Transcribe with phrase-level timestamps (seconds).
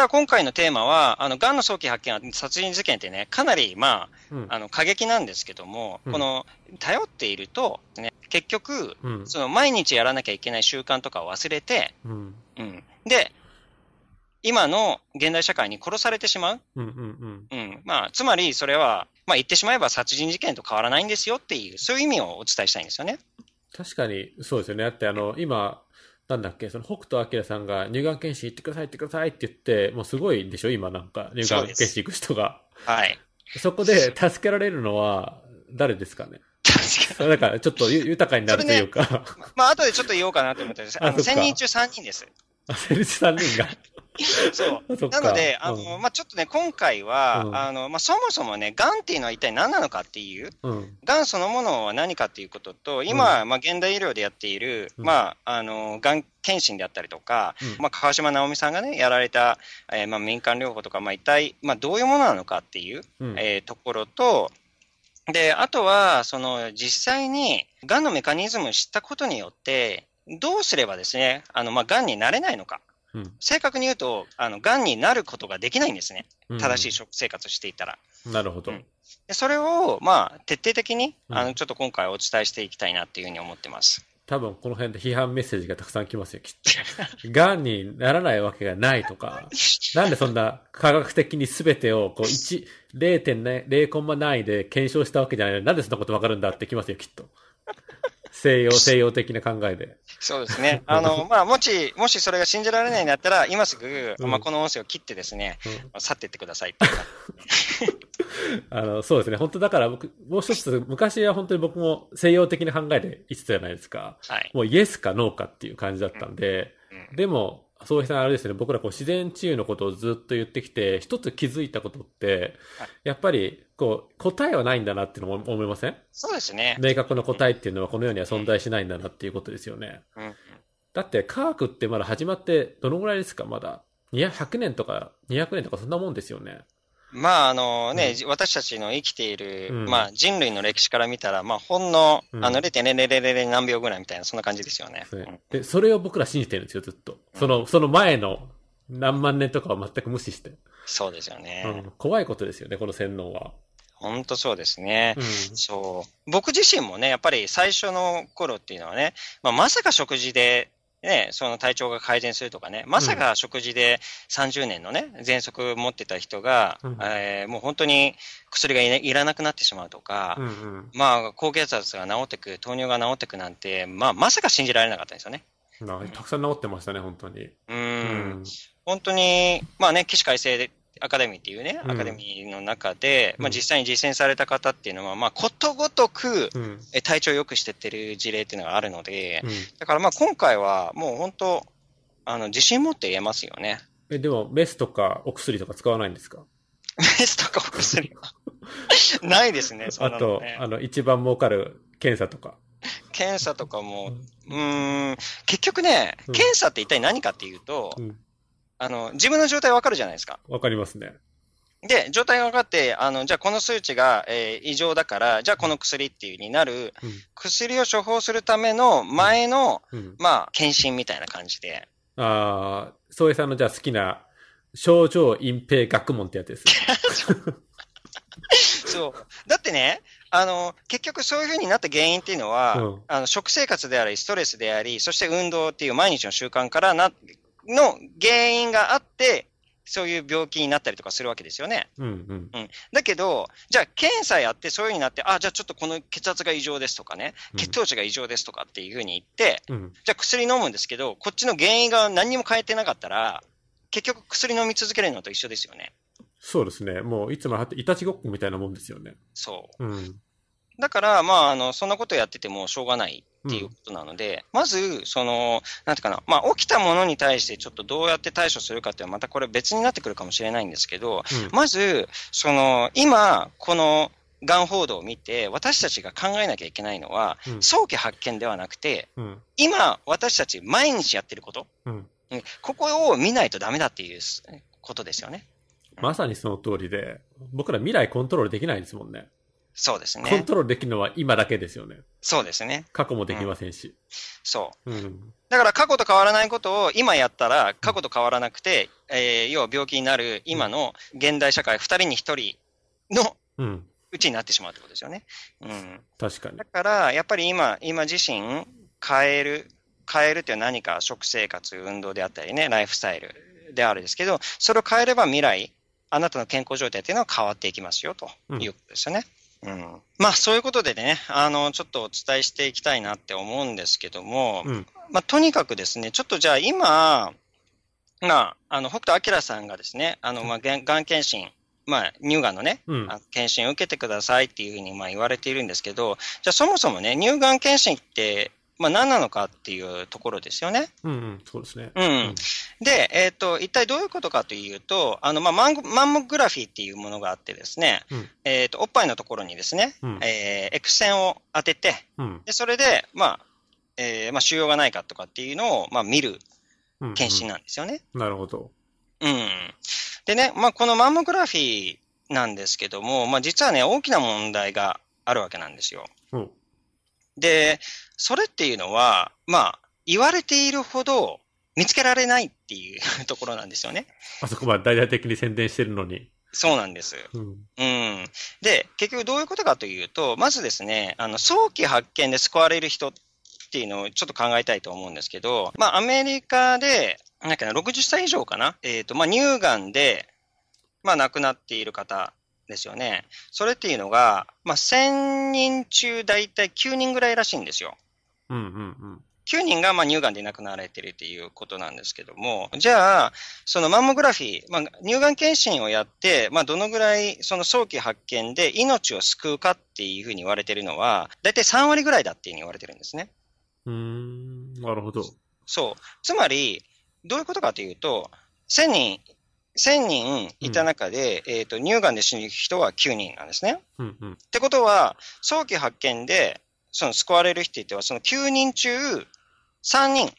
[0.00, 6.46] から今回のテーマは、あの、癌の早期発見は殺人事件ってね、かなり、まあ、うんあの、過激なんですけども、うんこの、
[6.78, 9.26] 頼っていると、ね、結局、うん。
[9.26, 12.34] その、毎日やらなきゃいけない習慣とかを忘れて、うん。
[12.58, 12.84] うん。
[13.04, 13.32] で、
[14.42, 16.60] 今の現代社会に殺されてしまう。
[16.76, 16.86] うん。
[16.86, 16.88] う
[17.26, 17.46] ん。
[17.50, 17.82] うん。
[17.84, 23.18] まあ、つまり、それは、まあ、言ってしまえば殺人事件と変わらないんですよっていう、そういう意味をお伝えしたいんですよね。
[23.76, 24.84] 確かに、そうですよね。
[24.84, 25.82] だって、あの、今、
[26.30, 32.62] なんだっけ、その北斗晶さんが乳がん検診行ってください、行ってくださいって言って、もうすごいんでしょ、今なんか、乳がん検診行く人が。
[32.86, 33.18] はい。
[33.58, 35.42] そこで助けられるのは、
[35.72, 36.40] 誰ですかね？
[36.62, 37.30] 確かに。
[37.30, 39.24] だから、ちょっとゆ 豊かになるというか、
[39.56, 40.98] まあ、後でちょっと言おうかなと思ってます。
[41.00, 42.26] あの、あそっか1000人中3人です。
[42.70, 43.68] あセルス3人が。
[44.52, 45.08] そう。
[45.10, 50.98] なので、あの、うんまあ、ちょっとね、今回は、うんあの、まあ、そもそもね、癌っていうのは一体何なのかっていう、うん。
[51.04, 59.58] 癌そのものは何かっていうことと、今、まあ、現代医療でやっている、うんまあ、あの、癌検診であったりとか、うんまあ、川島直美さんがね、やられた、
[59.92, 63.38] えーまあ、民間療法とか、まあ、一体、まあ、どういうものなのかっていう、うん。
[63.38, 64.50] えーところと、
[65.32, 72.80] で、あとは、その、実際に、癌のメカニズムを知ったことによって、どうすればですね、あの、まあ、癌になれないのか。
[73.12, 76.26] うん正確に言うと、あの、癌になることができないんですね。
[76.48, 77.98] うん正しい食生活をしていたら。
[78.26, 78.72] なるほど。
[78.72, 78.84] うん
[79.26, 84.04] でそれを、まあ、徹底的に、うんあの、ちょっと今回お伝えしていきたいなっていうふうに思ってます。
[84.30, 86.54] 多分この辺で批判メッセージがたくさん来ますよ、きっ
[87.22, 87.30] と。
[87.30, 89.48] がんにならないわけがないとか、
[89.96, 97.28] なんでそんな科学的に全てをこう1、0.0コンマ何位で検証したわけじゃないのになんでそんなことわかるんだってきますよ、きっと。
[98.40, 99.98] 西洋、西洋的な考えで。
[100.18, 100.82] そうですね。
[100.86, 106.74] あの、 まあ、もし、もしそれが信じられないんだったら、今すぐ、うんまあ、この音声を切ってですね、うん去っていってください
[108.70, 109.36] あの、そうですね。
[109.36, 114.16] 本当だから僕、もう一つ、昔は本当に僕も西洋的な考えで言ってたじゃないですか。
[114.26, 114.50] はい。
[114.54, 116.74] もうイエスかノーかっていう感じだったんで、
[117.10, 125.96] うんでも、そうさんあれですね、僕らこう自然治癒のことをずっと言ってきて、一つ気づいたことって、はいやっぱり、こう、答えはないんだなっていうのも思いません？
[126.12, 126.76] そうですね。
[126.80, 130.02] 明確な答えっていうのはこの世には存在しないんだなっていうことですよね。
[130.16, 130.34] うんうん
[130.92, 133.44] だって科学ってまだ始まってどのぐらいですか？
[133.44, 133.84] まだ。
[134.12, 136.62] 200 100年とか200年とかそんなもんですよね。
[137.12, 145.06] まあ、あのね、私たちの生きている、うんまあ、人類の歴史から見たら、まあ、ほんの、うんあの、0.000何秒ぐらいみたいな、そんな感じですよね。
[145.50, 147.18] で、それを僕ら信じてるんですよ、ずっと。
[147.34, 148.48] その、その前の
[148.88, 150.52] 何万年とかは全く無視して。
[150.86, 151.64] そうですよね。
[151.66, 153.52] うん、怖いことですよね、この洗脳は。
[153.94, 155.14] 本当そうですね。
[155.16, 155.22] うん
[155.56, 156.30] そう。
[156.30, 160.70] 僕自身もね、やっぱり最初の頃っていうのはね、まあ、まさか食事で、
[161.02, 168.14] ね、その体調が改善するとかね、まさか食事で30年のね、喘息持ってた人が、うんえーもう本当に
[168.50, 175.44] 薬がい,、ね、いらなくなってしまうとか、うんうんまあ、高血圧が治ってく、糖尿が治ってくなんて、まあ、まさか信じられなかったんですよね。
[175.80, 177.44] まあたくさん治ってましたね、本当に。
[177.44, 177.54] う。
[177.68, 178.44] うん
[178.84, 191.66] 本当に、まあね、起死回生アカデミーっていうね、うんアカデミーの中で、まあうん実際に実践された方っていうのは、まあことごとく、う体調を良くしてってる事例っていうのがあるので、うんだからまあ今回はもう本当、
[192.24, 193.80] あの、自信持って言えますよね。
[194.10, 196.44] え、でも、メスとかお薬とか使わないんですか？
[196.98, 198.32] メスとかお薬は
[199.22, 200.56] ないですね、そんあと、なのね。
[200.60, 202.56] あの、一番儲かる検査とか。
[203.12, 204.12] 検査とかも、
[204.48, 208.18] うーん、結局ね、うん検査って一体何かっていうと、うん。
[208.80, 210.40] あの、自分の状態わかるじゃないですか。
[210.48, 211.12] わかりますね。
[211.82, 217.12] で、状態が分かって、あの、じゃあこの数値が、えー異常だから、じゃあこの薬っていうになる、うん。
[217.34, 220.14] 薬を処方するための前の、うん。
[220.18, 221.88] まあ、検診みたいな感じで。
[222.16, 224.24] ああ、宗江さんのじゃあ好きな、
[224.74, 226.64] 症状隠蔽学問ってやつです。
[228.86, 229.26] そう。
[229.46, 237.10] だってね、あの、結局そういう風になった原因っていうのは、うんあの、食生活であり、ストレスであり、そして運動っていう毎日の習慣からな、
[237.68, 239.46] の原因があって、
[239.84, 241.88] そういう病気になったりとかするわけですよね。
[241.98, 242.50] うんうん。
[242.52, 242.70] うん。
[242.92, 249.92] だけど、じゃあ検査やってそういう風になって、あ、じゃあちょっとこの血圧が異常ですとかね、うん血糖値が異常ですとかっていう風に言って、うん。
[250.04, 253.42] じゃあ薬飲むんですけど、こっちの原因が何にも変えてなかったら、
[253.90, 255.92] 結局薬飲み続けるのと一緒ですよね。
[256.38, 257.02] そうですね。
[257.02, 259.16] もういつもあっていたちごっこみたいなもんですよね。
[259.34, 259.84] そう。
[259.84, 260.20] うん。
[260.80, 271.22] だから、まあ、あの、そんなことやっててもしょうがないっていうことなので、まず、その、なんていうかな、まあ、起きたものに対してちょっとどうやって対処するかっていうのはまたこれ別になってくるかもしれないんですけど、
[271.52, 274.10] まず、その、今、この、
[274.42, 279.42] がん報道を見て、私たちが考えなきゃいけないのは、うん早期発見ではなくて、うん。
[279.56, 282.06] 今、私たち毎日やってること、うん。
[282.30, 284.20] うんここを見ないとダメだっていう
[284.80, 285.46] ことですよね。
[286.00, 287.20] まさにその通りで、
[287.52, 289.28] 僕ら未来コントロールできないですもんね。
[289.74, 290.42] そうですコンね。
[290.42, 292.00] トロールできるのは今だけですよね。
[292.20, 292.84] そうですね。
[292.92, 293.94] 過去もできませんし。
[294.42, 294.90] そう。
[294.90, 295.32] うん。
[295.48, 302.56] だから過去と変わらないことを今やったら過去と変わらなくて、えー要は病気になる今の現代社会2人に1
[303.08, 303.86] 人のうん。
[304.12, 305.24] うちになってしまうってことですよね。
[305.60, 306.00] うん。
[306.18, 306.64] 確かにだ。
[306.64, 308.66] から、やっぱり今、今自身
[309.06, 309.70] 変える、
[310.10, 315.72] 変えるって何か食生活、運動であったりね、ライフスタイルであるですけど、それを変えれば未来、
[316.10, 318.28] あなたの健康状態っていうのは変わっていきますよ、と
[318.58, 319.24] いうことですよね。
[319.24, 319.39] うん。
[320.18, 324.86] まあ、そういうことでね、あの、ちょっとお伝えしていきたいなって思うんですけども、うん。
[325.10, 327.32] まあ、とにかくですね、ちょっとじゃあ今、
[328.20, 331.50] まあ、あの、北斗晶さんがですね、あの、まあ、がん検診、
[331.86, 333.08] まあ、乳がんのね、うん。
[333.30, 340.88] 検診を受けてくださいっていうふうにまあ言われているんですけど、じゃあそもそもね、乳がん検診って、まあ何なのかっていうところですよね。
[341.04, 341.40] うんうん。
[341.44, 341.92] そうですね。
[341.94, 342.34] うん。
[342.80, 352.42] で、えっ、と、一体どういうことかというと、あの、まあ、マンゴマンモグラフィーっていうものがあってですね、うんえっ、と、おっぱいのところにですね、うんえー X 線を当てて、うん。
[352.44, 353.40] で、それで、まあ、
[353.98, 356.38] えーまあ、腫瘍がないかとかっていうのを、まあ、見る
[357.00, 357.14] うん。
[357.14, 358.02] 検診なんですよね。
[358.14, 358.70] なるほど。
[359.20, 359.48] うん。
[360.24, 366.04] でね、まあ、このマンモグラフィーなんですけども、まあ、実はね、大きな問題があるわけなんですよ。
[366.32, 366.50] うん。
[367.36, 367.80] で、
[368.16, 371.40] それっていうのは、まあ、言われているほど
[371.76, 374.06] 見つけられないっていう ところなんですよね。
[374.42, 376.30] あそこまで大々的に宣伝してるのに。
[376.52, 377.16] そうなんです。
[377.32, 377.56] うん。
[377.78, 378.26] うん。
[378.60, 383.12] で、結局どういうことかというと、まずですね、あの、早期発見で救われる人っ
[383.70, 388.76] ていうのをちょっと考えたいと思うんですけど、まあ、アメリカで、なんかな、60歳以上かな？
[388.82, 390.28] えっ、と、まあ、乳がんで、
[391.02, 392.34] まあ、亡くなっている方
[392.70, 393.26] ですよね。
[393.50, 397.96] それっていうのが、まあ、1000人中大体9人ぐらいらしいんですよ。
[398.48, 398.68] うんうんう
[399.16, 399.24] ん。
[399.50, 403.32] 9人がまあ乳がんで亡くなられているということなんですけども、じゃあ、
[403.64, 413.32] そのマンモグラフィー、まあ、乳がん検診をやって、まあ、どのぐらいその早期発見で命を救うかっていうふうに言われているのは、大体3割ぐらいだっていうふうに言われてるんですね。
[413.86, 414.74] うーん。
[414.74, 415.24] なるほど。
[415.66, 416.00] そう。
[416.22, 416.84] つまり、
[417.24, 418.30] どういうことかというと、
[418.68, 419.20] 1000人、
[419.80, 423.80] 1000人いた中で、えっ、と、乳がんで死ぬ人は9人なんですね。
[423.98, 424.32] うんうん。
[424.32, 426.60] ってことは、早期発見で、
[426.92, 428.90] その救われる人っては、その9人中
[429.82, 430.32] 3人、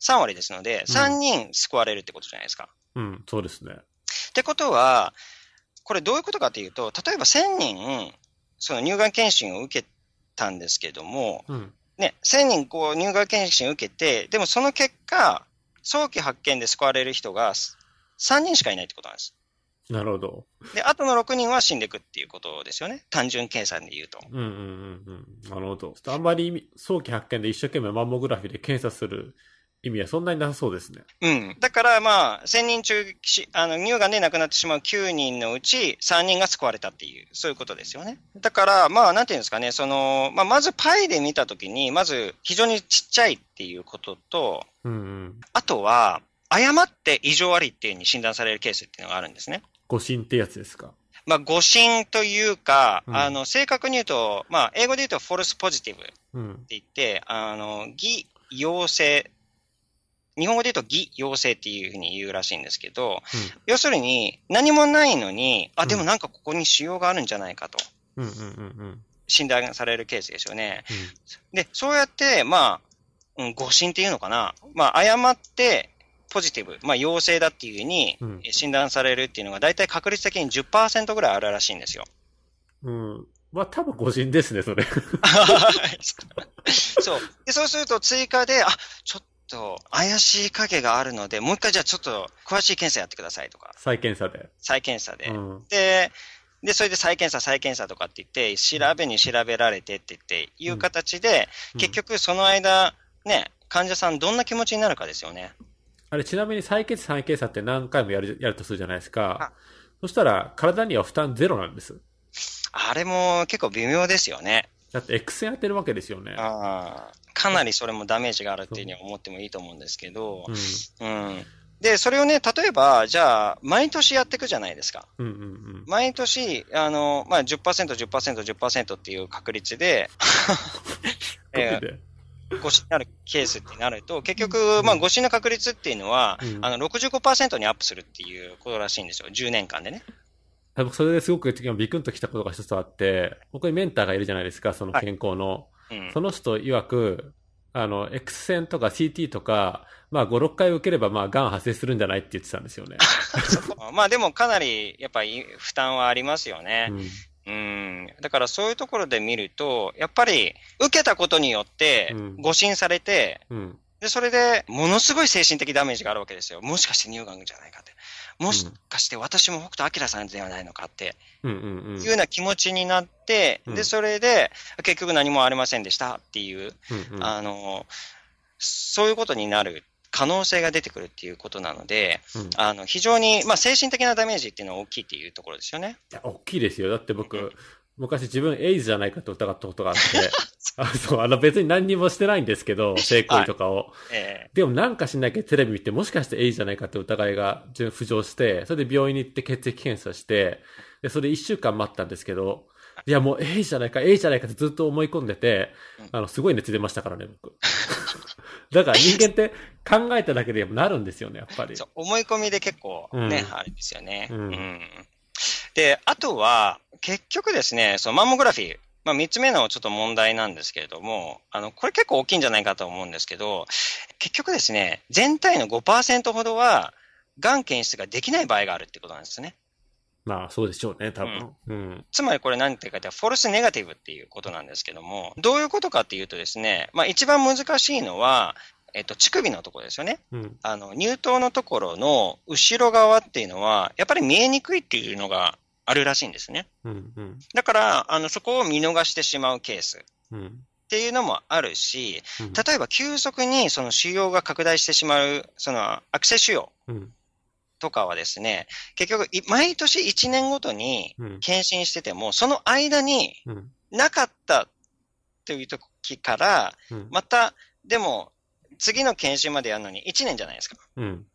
[0.00, 2.68] 3割ですので、うん3人救われるってことじゃないですか。
[2.94, 3.24] うん。
[3.28, 3.72] そうですね。
[3.72, 5.12] ってことは、
[5.84, 8.14] これどういうことかというと、例えば1000人、
[8.58, 9.88] その乳がん検診を受け
[10.36, 11.72] たんですけども、うん。
[11.98, 15.44] ね、1000人こう乳がん検診を受けて、でもその結果、
[15.82, 17.54] 早期発見で救われる人が
[18.22, 19.34] 3人しかいないってことなんです。
[19.90, 20.44] なるほど。
[20.74, 23.04] で、あとの6人は死んでいくっていうことですよね。
[23.10, 24.20] 単純計算で言うと。
[24.30, 25.50] うんうんうんうん。
[25.50, 25.76] なるほど。
[25.76, 29.34] ちょっとあんまり早期発見で一生懸命マンモグラフィーで検査する
[29.82, 31.02] 意味はそんなになさそうですね。
[31.20, 31.56] うん。
[31.58, 38.20] だからまあ、1000人中し、あの、乳がんで亡くなってしまう9人のうち3人が救われたっていう、そういうことですよね。
[38.40, 45.40] だから、まあ、なんていうんですかね、その、まあ、まずパイで見たときに、まず非常にちっちゃいっていうことと、うんうん。
[45.52, 46.22] あとは、
[46.52, 49.62] 誤って異常ありっていうふうに診断されるケースっていうのがあるんですね。
[49.88, 50.92] 誤診ってやつですか。
[51.24, 56.12] まあ、誤診というか、うんあの、正確に言うと、まあ、英語で言うと、フォルスポジティブって。
[56.68, 59.30] 言って、あの、偽陽性、
[60.36, 63.22] 日本語で言うと偽陽性っていうふうに言うらしいんですけど、
[63.66, 67.78] 要するに、何もないのに、あ、でもなんかここに腫瘍があるんじゃないかと、
[68.16, 69.02] うんうんうんうん。
[69.26, 70.84] 診断されるケースですよね。
[70.90, 72.80] うんで、そうやって、ま
[73.36, 74.54] あ、誤診っていうのかな。
[74.74, 75.90] まあ、誤って、
[76.32, 78.18] ポジティブ、まあ、陽性だっていうふうに
[78.50, 82.04] 診断されるっていうのが、大体確率的に10%ぐらいあるらしいんですよ。
[82.84, 83.26] うん。
[83.52, 84.84] まあ多分誤診ですね、それ。
[86.72, 87.20] そう。
[87.44, 88.68] で、そうすると追加で、あ、
[89.04, 94.48] ちょっと怪しい影があるので、もう一回じゃあちょっと詳しい検査やってくださいとか、再検査で。
[94.58, 95.26] 再検査で。
[95.26, 95.64] うん。
[95.68, 96.10] で、
[96.62, 105.52] で、それで再検査、再検査とかって言って、調べに調べられてって言って、いう形で、結局その間、ね、患者さんどんな気持ちになるかですよね。
[106.12, 109.52] あれ、ちなみに再検査、再検査って何回もやる、やるとするじゃないですあか。
[110.02, 111.98] そしたら、体には負担ゼロなんです。
[112.70, 114.68] あれも結構微妙ですよね。
[114.92, 116.34] だって X 線当てるわけですよね。
[116.36, 121.08] あーかなりそれもダメージがあるっていうふうに思ってもいいと思うんですけどう、ん。
[121.08, 121.46] うん。
[121.80, 125.08] で、それをね、例えば、じゃあ、毎年やっていくじゃないですか。
[125.16, 125.36] うんうんう
[125.78, 125.84] ん。
[125.86, 127.58] 毎年、あの、まあ、10%、
[127.94, 130.10] 10%、10%っていう確率で、
[131.54, 131.86] えで。
[131.94, 131.98] ー、
[132.60, 139.28] 誤診になるケースってなると、結局、まあ、誤診の確率っていうのは、うんあの、65%にアップするっていうことらしいんですよ。
[139.28, 140.02] 10年間でね。
[140.74, 145.68] 多分それですごくビクンときたことが一つあって、僕にメンターがいるじゃないですか、その健康の。
[145.90, 146.10] うん。
[146.12, 147.34] その人曰く、
[147.74, 152.96] あの、X 線とか CT とか、まあ5、6回受ければ、まあ、癌発生するんじゃないって言ってたんですよね。
[153.92, 156.88] まあ、でもかなり、やっぱり負担はありますよね。
[156.90, 157.08] うん。
[157.46, 158.08] うん。
[158.20, 163.78] だからそういうところで見ると、やっぱり、受けたことによってうん、誤診されて、うん。
[164.00, 166.60] で、それで、ものすごい精神的ダメージがあるわけですよ。
[166.60, 167.92] もしかして乳がんじゃないかって。
[168.38, 171.16] もしかして私も北斗晶さんではないのかって。
[171.44, 174.50] いうような気持ちになって、うんで、それで
[174.82, 177.86] 結局何もありませんでしたっていう、うんうんあの、
[178.58, 185.96] そういうことになる可能性が出てくるっていうことなので、うんいあの、非常に、まあ、精神的なダメージっていうのは大きいっていうところですよね。
[186.12, 186.90] や大きいですよ。
[186.90, 187.52] だって僕、
[187.96, 190.00] 昔自分エイズじゃないかと疑ったことがあって、
[190.76, 193.92] あそう、あの別に何にもしてないんですけど、性行為とかを。
[194.12, 200.60] えでもなんかしなきゃテレビ見て、もしかしてエイズじゃないかって疑いが浮上して、それで病院に行って血液検査して、
[201.02, 202.66] で、それで一週間待ったんですけど、
[203.06, 207.54] いやもうエイズじゃないか、エイズじゃないかってずっと思い込んでてうん、あの、すごい熱出ましたからね、僕。
[208.72, 209.50] だから人間って
[209.84, 211.72] 考えただけでなるんですよね、やっぱり。
[211.74, 214.28] えそう、思い込みで結構ね、うんあれですよね。
[214.30, 214.80] うん
[215.74, 223.66] で、あとは、結局ですね、そのマンモグラフィー、まあ、三つ目のちょっと問題なんですけれども、あの、これ結構大きいんじゃないかと思うんですけど、
[224.18, 226.94] 結局ですね、全体の5%ほどは、
[227.40, 229.56] がん検出ができない場合があるってことなんですね。
[230.24, 231.50] まあ、そうでしょうね、多分。
[231.66, 232.04] うん。
[232.12, 238.54] つまりこれ何ていうかって、フォルスネガティブっていうことなんですけども、どういうことかっていうとですね、まあ一番難しいのは、
[238.94, 240.20] えっと、乳首のところですよね。
[240.32, 240.56] うん。
[240.62, 246.68] あの、乳頭のところの後ろ側っていうのは、やっぱり見えにくいっていうのがあるらしいんですね。
[246.84, 247.12] うん。
[247.16, 247.38] うん。
[247.54, 250.00] だから、あの、そこを見逃してしまうケースっ
[250.32, 250.64] うん。
[250.88, 257.14] ていうのもあるし、うん例えば急速にその腫瘍が拡大してしまう、その、アクセ腫瘍うん。
[257.82, 261.40] とかはですね、結局、い毎年1年ごとにうん。
[261.40, 263.70] 検診してても、その間にうん。
[263.90, 264.68] なかった
[265.44, 267.08] という時から、うん。
[267.10, 268.30] また、でも、
[268.78, 270.76] 次の検診までやるのに1年じゃないですか。
[270.96, 271.26] うん。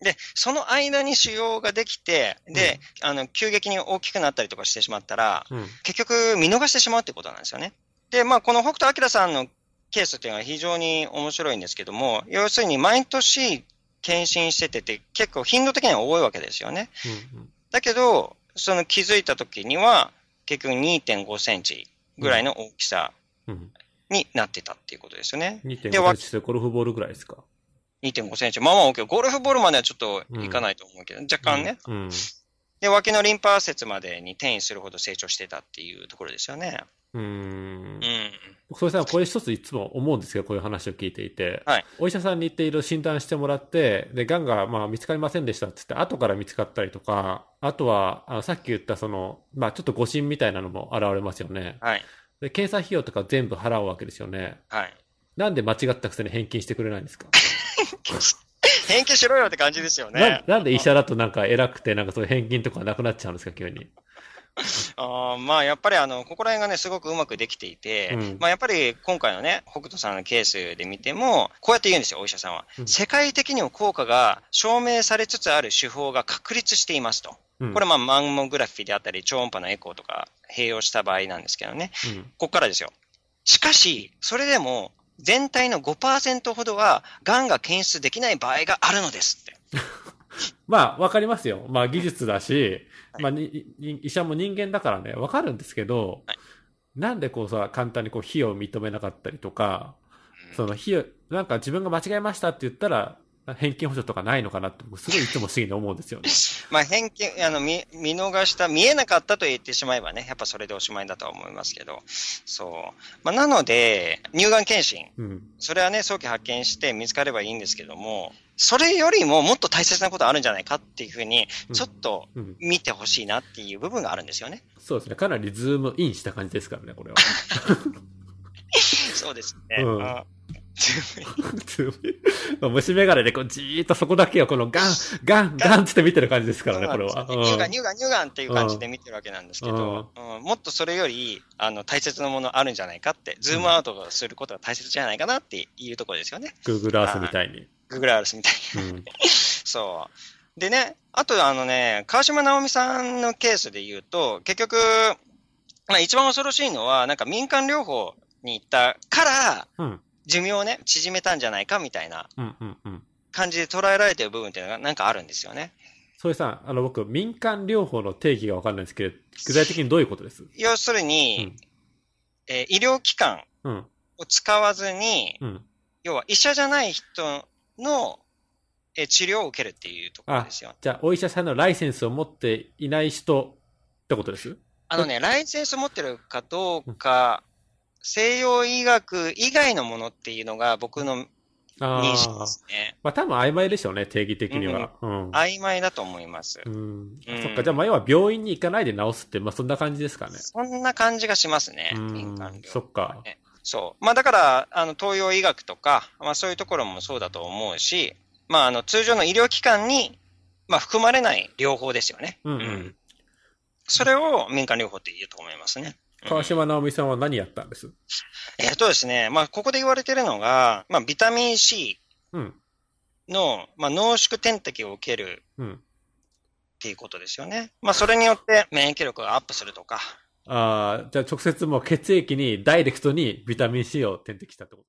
[0.00, 5.66] で、その間に腫瘍ができて、で、あの、急激に大きくなったりとかしてしまったら、うん。
[5.82, 7.72] 結局見逃してしまうってことなんですよね。
[8.10, 9.48] で、まあ、この北斗晶さんの
[9.90, 13.64] ケースっていうのは非常に面白いんですけども、要するに毎年
[14.02, 16.90] 検診しててて、結構頻度的には多いわけですよね。
[17.34, 17.48] うん。
[17.70, 20.12] だけど、その気づいた時には、
[20.46, 21.86] 結局2.5センチ
[22.18, 23.12] ぐらいの大きさ
[23.46, 23.70] うん。
[24.10, 25.60] になってたっていうことですよね。
[25.64, 27.36] 2.5でわセンチってゴルフボールぐらいですか
[28.02, 28.60] ？2.5センチ。
[28.60, 29.06] まあまあ大きい。
[29.06, 31.78] ゴルフボールまではちょっといかないと思うけど、若干ね。。
[31.86, 32.10] うん。
[32.80, 36.78] で、脇のリンパ節までに転移するほど成長してたっていうところですよね。
[37.14, 37.22] うん。
[37.22, 38.00] うんうん。
[38.68, 51.78] 僕、それさん、これ一ついつも思うんですけど、こういう話を聞いていて、はいお医者さんに行っていろいろ診断してもらって、で、癌がまあ見つかりませんでしたって言って、後から見つかったりとか、あとは、あのさっき言ったその、まあちょっと誤診みたいなのも現れますよね。
[51.80, 52.04] はい。
[52.40, 54.60] で、検査費用とか全部払うわけですよね。
[54.68, 54.94] はい。
[55.38, 57.26] なんで間違ったくせに返金してくれないんですか、
[58.88, 60.44] 返金しろよって感じですよなね。
[60.48, 63.88] なんで医者だとなんか偉くて、なんかそういう返金とかなくなっちゃうんですか、急に。
[64.96, 72.64] あーまあ、やっぱりあの、ここら辺がね、すごくうまくできていて、うんまあ、やっぱり今回のね、北斗さんのケースで見ても、こうやって言うんですよ、お医者さんは。
[72.78, 77.36] うん世界的にも効果が証明されつつある手法が確立していますと。
[77.60, 81.92] うん、これ、まあ、マンモグラフィーであったり、超音波のエコーとか併用した場合なんですけどね。
[82.06, 82.92] うん、ここからですよ。
[83.44, 89.56] しかし、それでも、全体の5%ほどは、癌が検出できない場合があるのですって。
[90.68, 91.66] まあ、わかりますよ。
[91.68, 92.82] まあ、技術だし、はい
[93.18, 96.38] まあ医者も人間だからね、わかるんですけど、はい。
[96.96, 99.94] なんでこうさ、簡単にこう、費用を認めなかったりとか、
[100.56, 103.18] その費用、なんか自分が間違えましたって言ったら、
[103.54, 106.30] 返金保証とかないのかなって、僕すごいいつも不思議に思うんですよね。
[106.70, 113.16] まあ、偏見、あの、見、見逃した、見えなかったと言ってしまえばね、やっぱそれでおしまいだとは思いますけど、そう。
[113.22, 115.42] まあ、なので、乳がん検診、うん。
[115.58, 122.56] それはね、早期発見して見つかればいいんですけども、それよりももっと大切なことあるんじゃないかっていうふうに、うんちょっとうん。
[122.58, 124.62] 見てほしいなっていう部分があるんですよね。
[124.80, 125.16] そうですね。
[125.16, 127.16] かなりズームインした感じですからね、これは。
[129.14, 129.82] そうですね。
[129.82, 130.37] うん
[132.60, 134.92] 虫眼鏡でこう、じーっとそこだけをこのガン、
[135.24, 137.26] ガン、ガンって見てる感じですからね、これは。
[137.26, 146.54] 乳がん、乳がん、乳がんっていう感じで見てるわけなんですけど、ううんもっとそれより、あの、大切なものあるんじゃないかって、ズームアウトすることが大切じゃないかなっていうところですよね。
[146.64, 147.66] Google Earth みたいに。
[147.90, 148.90] Google Earth みたいに。
[148.90, 149.04] うん。
[149.64, 150.08] そ
[150.56, 150.60] う。
[150.60, 154.76] でね、あとあのね、川島直美さんのケースで言うと、結局、
[155.86, 160.00] まあ一番恐ろしいのは、なんか民間療法に行ったから、うん。
[160.28, 162.28] 寿命をね、縮めたんじゃないかみたいな。
[163.32, 165.72] 感じで捉えられてる部分っていうのがなんかあるんですよね。
[166.18, 169.16] それさん、あの、僕、民間療法の定義がわかんないんですけど、
[169.46, 170.44] 具体的にどういうことです？
[170.56, 171.56] 要するに、うん
[172.48, 173.86] えー医療機関うん。
[174.18, 175.64] を使わずに、うん。
[176.02, 177.46] 要は医者じゃない人
[177.78, 178.18] の、
[178.96, 180.74] えー治療を受けるっていうところですよ。
[180.80, 183.54] じゃあ、お医者さんのライセンスを持っていない人
[184.04, 184.56] ってことです？
[184.88, 187.44] あのね、ライセンス持ってるかどうか、
[188.02, 191.26] 西洋医学以外のものっていうのが僕の
[191.80, 192.46] あ認識であ。
[192.46, 192.96] すね。
[193.02, 194.90] まあ多分曖昧でしょうね、定義的には。
[195.00, 195.30] うん。
[195.30, 196.60] 曖昧だと思います。
[196.64, 196.74] うん。
[196.74, 196.76] う
[197.34, 200.38] んそっか、じゃあまあ要は病院に行かないで治すって、まあそんな感じですかね。
[200.38, 202.68] そんな感じがしますね、うん民間療。
[202.68, 203.22] そっか。
[203.62, 204.04] そう。
[204.04, 208.14] まあだから、あの、東洋医学とか、まあそういうところもそうだと思うし、
[208.48, 210.18] まああの、通常の医療機関に、
[210.68, 212.40] まあ含まれない療法ですよね。
[212.44, 212.94] うんうん。
[213.86, 215.96] それを民間療法って言うと思いますね。
[216.22, 217.92] うん川島直美さんは何やったんです？
[218.58, 222.00] えっとですね、まあここで言われてるのが、まあビタミン C
[222.32, 222.54] うん。
[223.28, 225.74] の、まあ濃縮点滴を受けるうん。
[225.74, 225.78] っ
[226.80, 227.70] ていうことですよね。
[227.82, 230.00] まあそれによって免疫力がアップするとか、
[230.46, 234.88] ああ、じゃあ直接もう血液にダイレクトにビタミン C を点滴したってこと？